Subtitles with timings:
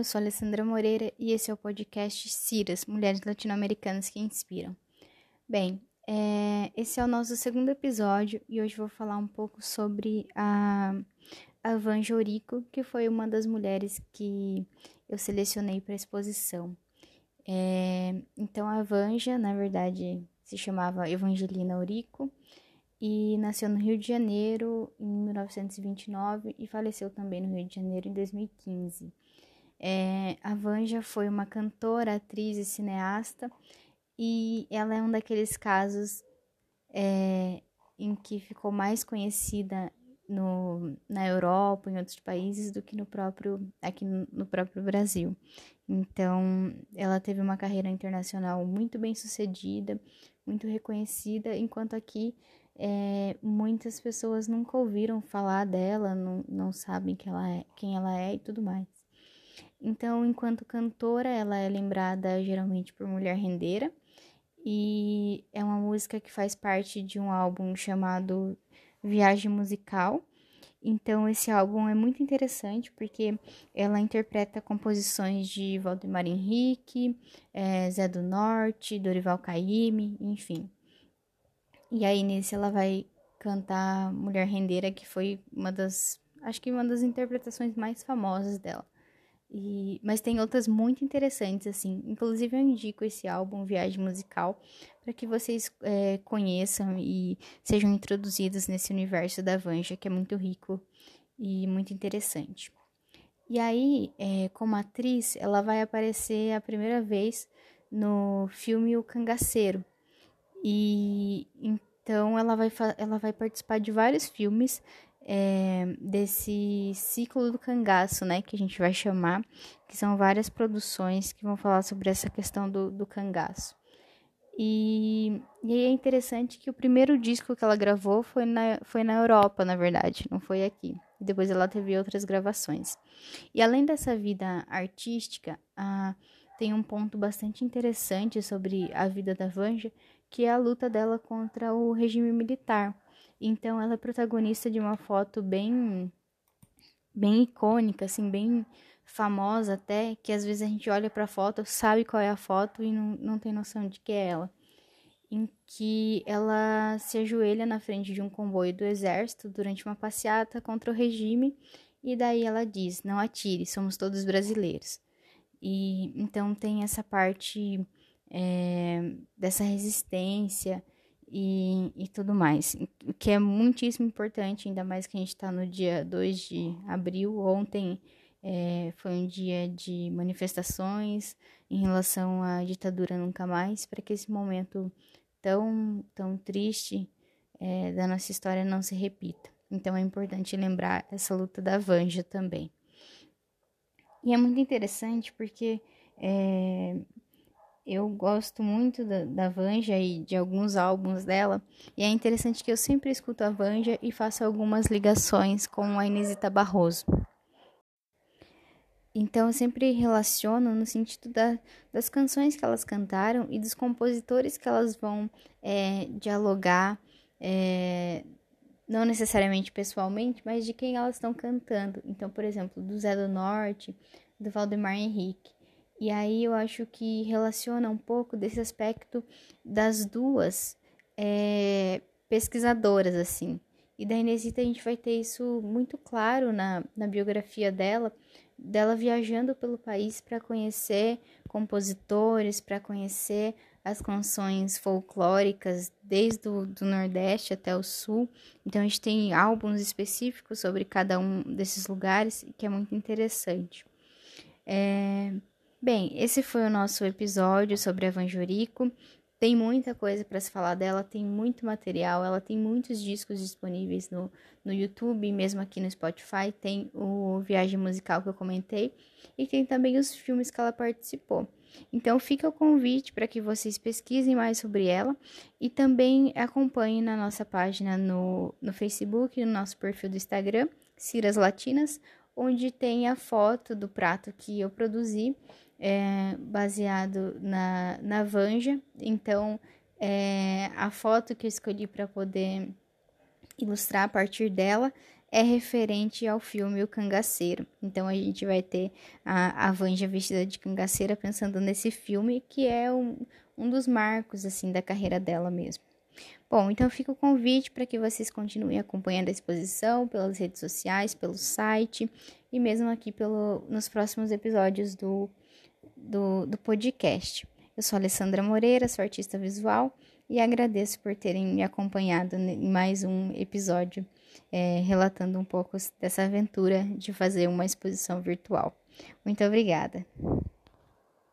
[0.00, 4.74] eu sou Alessandra Moreira e esse é o podcast Ciras, Mulheres Latino-Americanas que Inspiram.
[5.46, 10.26] Bem, é, esse é o nosso segundo episódio e hoje vou falar um pouco sobre
[10.34, 10.94] a,
[11.62, 14.66] a Vanja Orico, que foi uma das mulheres que
[15.06, 16.74] eu selecionei para a exposição.
[17.46, 22.32] É, então, a Vanja, na verdade, se chamava Evangelina Orico
[22.98, 28.08] e nasceu no Rio de Janeiro em 1929 e faleceu também no Rio de Janeiro
[28.08, 29.12] em 2015.
[29.80, 33.50] É, a Vanja foi uma cantora, atriz e cineasta
[34.18, 36.22] e ela é um daqueles casos
[36.92, 37.62] é,
[37.98, 39.90] em que ficou mais conhecida
[40.28, 45.34] no, na Europa, em outros países, do que no próprio aqui no, no próprio Brasil.
[45.88, 50.00] Então, ela teve uma carreira internacional muito bem sucedida,
[50.46, 52.36] muito reconhecida, enquanto aqui
[52.76, 58.18] é, muitas pessoas nunca ouviram falar dela, não, não sabem que ela é, quem ela
[58.18, 58.99] é e tudo mais.
[59.80, 63.90] Então, enquanto cantora, ela é lembrada geralmente por Mulher Rendeira,
[64.64, 68.56] e é uma música que faz parte de um álbum chamado
[69.02, 70.22] Viagem Musical.
[70.82, 73.38] Então, esse álbum é muito interessante porque
[73.74, 77.18] ela interpreta composições de Valdemar Henrique,
[77.52, 80.70] é, Zé do Norte, Dorival Caymmi, enfim.
[81.90, 83.06] E aí nesse ela vai
[83.38, 88.86] cantar Mulher Rendeira, que foi uma das, acho que uma das interpretações mais famosas dela.
[89.52, 92.02] E, mas tem outras muito interessantes, assim.
[92.06, 94.60] Inclusive, eu indico esse álbum, Viagem Musical,
[95.02, 100.36] para que vocês é, conheçam e sejam introduzidos nesse universo da Vanja, que é muito
[100.36, 100.80] rico
[101.38, 102.72] e muito interessante.
[103.48, 107.48] E aí, é, como atriz, ela vai aparecer a primeira vez
[107.90, 109.84] no filme O Cangaceiro,
[110.62, 114.82] e então ela vai, ela vai participar de vários filmes
[115.32, 118.42] é, desse ciclo do cangaço, né?
[118.42, 119.44] Que a gente vai chamar,
[119.86, 123.76] que são várias produções que vão falar sobre essa questão do, do cangaço.
[124.58, 129.04] E, e aí é interessante que o primeiro disco que ela gravou foi na, foi
[129.04, 130.96] na Europa, na verdade, não foi aqui.
[131.20, 132.98] Depois ela teve outras gravações.
[133.54, 135.60] E além dessa vida artística,
[136.58, 139.92] tem um ponto bastante interessante sobre a vida da Vanja,
[140.28, 142.96] que é a luta dela contra o regime militar.
[143.40, 146.12] Então ela é protagonista de uma foto bem
[147.14, 148.64] bem icônica, assim, bem
[149.04, 152.36] famosa até, que às vezes a gente olha para a foto, sabe qual é a
[152.36, 154.50] foto e não, não tem noção de que é ela.
[155.30, 160.60] Em que ela se ajoelha na frente de um comboio do exército durante uma passeata
[160.60, 161.56] contra o regime
[162.02, 165.00] e daí ela diz: "Não atire, somos todos brasileiros".
[165.62, 167.86] E então tem essa parte
[168.30, 170.82] é, dessa resistência
[171.30, 172.76] e, e tudo mais,
[173.06, 176.76] o que é muitíssimo importante, ainda mais que a gente está no dia 2 de
[176.88, 177.38] abril.
[177.38, 178.00] Ontem
[178.42, 181.36] é, foi um dia de manifestações
[181.70, 184.90] em relação à ditadura nunca mais, para que esse momento
[185.40, 187.08] tão, tão triste
[187.60, 189.50] é, da nossa história não se repita.
[189.70, 192.72] Então é importante lembrar essa luta da Vanja também.
[194.24, 195.80] E é muito interessante porque
[196.18, 196.96] é,
[197.86, 201.62] eu gosto muito da, da Vanja e de alguns álbuns dela,
[201.96, 206.06] e é interessante que eu sempre escuto a Vanja e faço algumas ligações com a
[206.06, 207.04] Inesita Barroso.
[209.14, 211.58] Então eu sempre relaciono no sentido da,
[211.92, 215.28] das canções que elas cantaram e dos compositores que elas vão
[215.60, 216.98] é, dialogar,
[217.40, 218.24] é,
[218.88, 222.00] não necessariamente pessoalmente, mas de quem elas estão cantando.
[222.04, 223.96] Então, por exemplo, do Zé do Norte,
[224.38, 225.52] do Valdemar Henrique.
[226.00, 229.22] E aí eu acho que relaciona um pouco desse aspecto
[229.62, 230.74] das duas
[231.14, 233.60] é, pesquisadoras, assim.
[233.98, 238.10] E da Inesita a gente vai ter isso muito claro na, na biografia dela,
[238.58, 246.86] dela viajando pelo país para conhecer compositores, para conhecer as canções folclóricas desde o do
[246.86, 248.26] Nordeste até o Sul.
[248.64, 253.84] Então a gente tem álbuns específicos sobre cada um desses lugares, que é muito interessante.
[254.64, 255.34] É,
[255.82, 258.92] Bem, esse foi o nosso episódio sobre a Vanjorico.
[259.38, 264.10] Tem muita coisa para se falar dela, tem muito material, ela tem muitos discos disponíveis
[264.10, 264.30] no,
[264.62, 266.52] no YouTube, mesmo aqui no Spotify.
[266.60, 268.94] Tem o Viagem Musical que eu comentei
[269.38, 271.48] e tem também os filmes que ela participou.
[271.90, 275.16] Então fica o convite para que vocês pesquisem mais sobre ela
[275.58, 281.36] e também acompanhem na nossa página no, no Facebook, no nosso perfil do Instagram, Ciras
[281.36, 281.98] Latinas,
[282.36, 285.34] onde tem a foto do prato que eu produzi
[285.80, 288.78] é, baseado na, na Vanja.
[289.00, 289.58] Então,
[289.98, 292.68] é, a foto que eu escolhi para poder
[293.58, 294.92] ilustrar a partir dela
[295.32, 297.66] é referente ao filme O Cangaceiro.
[297.82, 298.90] Então a gente vai ter
[299.24, 303.16] a, a Vanja vestida de cangaceira pensando nesse filme, que é um,
[303.56, 305.84] um dos marcos assim da carreira dela mesmo.
[306.50, 311.14] Bom, então fica o convite para que vocês continuem acompanhando a exposição pelas redes sociais,
[311.14, 312.10] pelo site
[312.52, 315.30] e mesmo aqui pelo, nos próximos episódios do,
[316.00, 317.46] do, do podcast.
[317.76, 319.96] Eu sou Alessandra Moreira, sou artista visual
[320.28, 324.06] e agradeço por terem me acompanhado em mais um episódio
[324.52, 328.76] é, relatando um pouco dessa aventura de fazer uma exposição virtual.
[329.24, 330.04] Muito obrigada!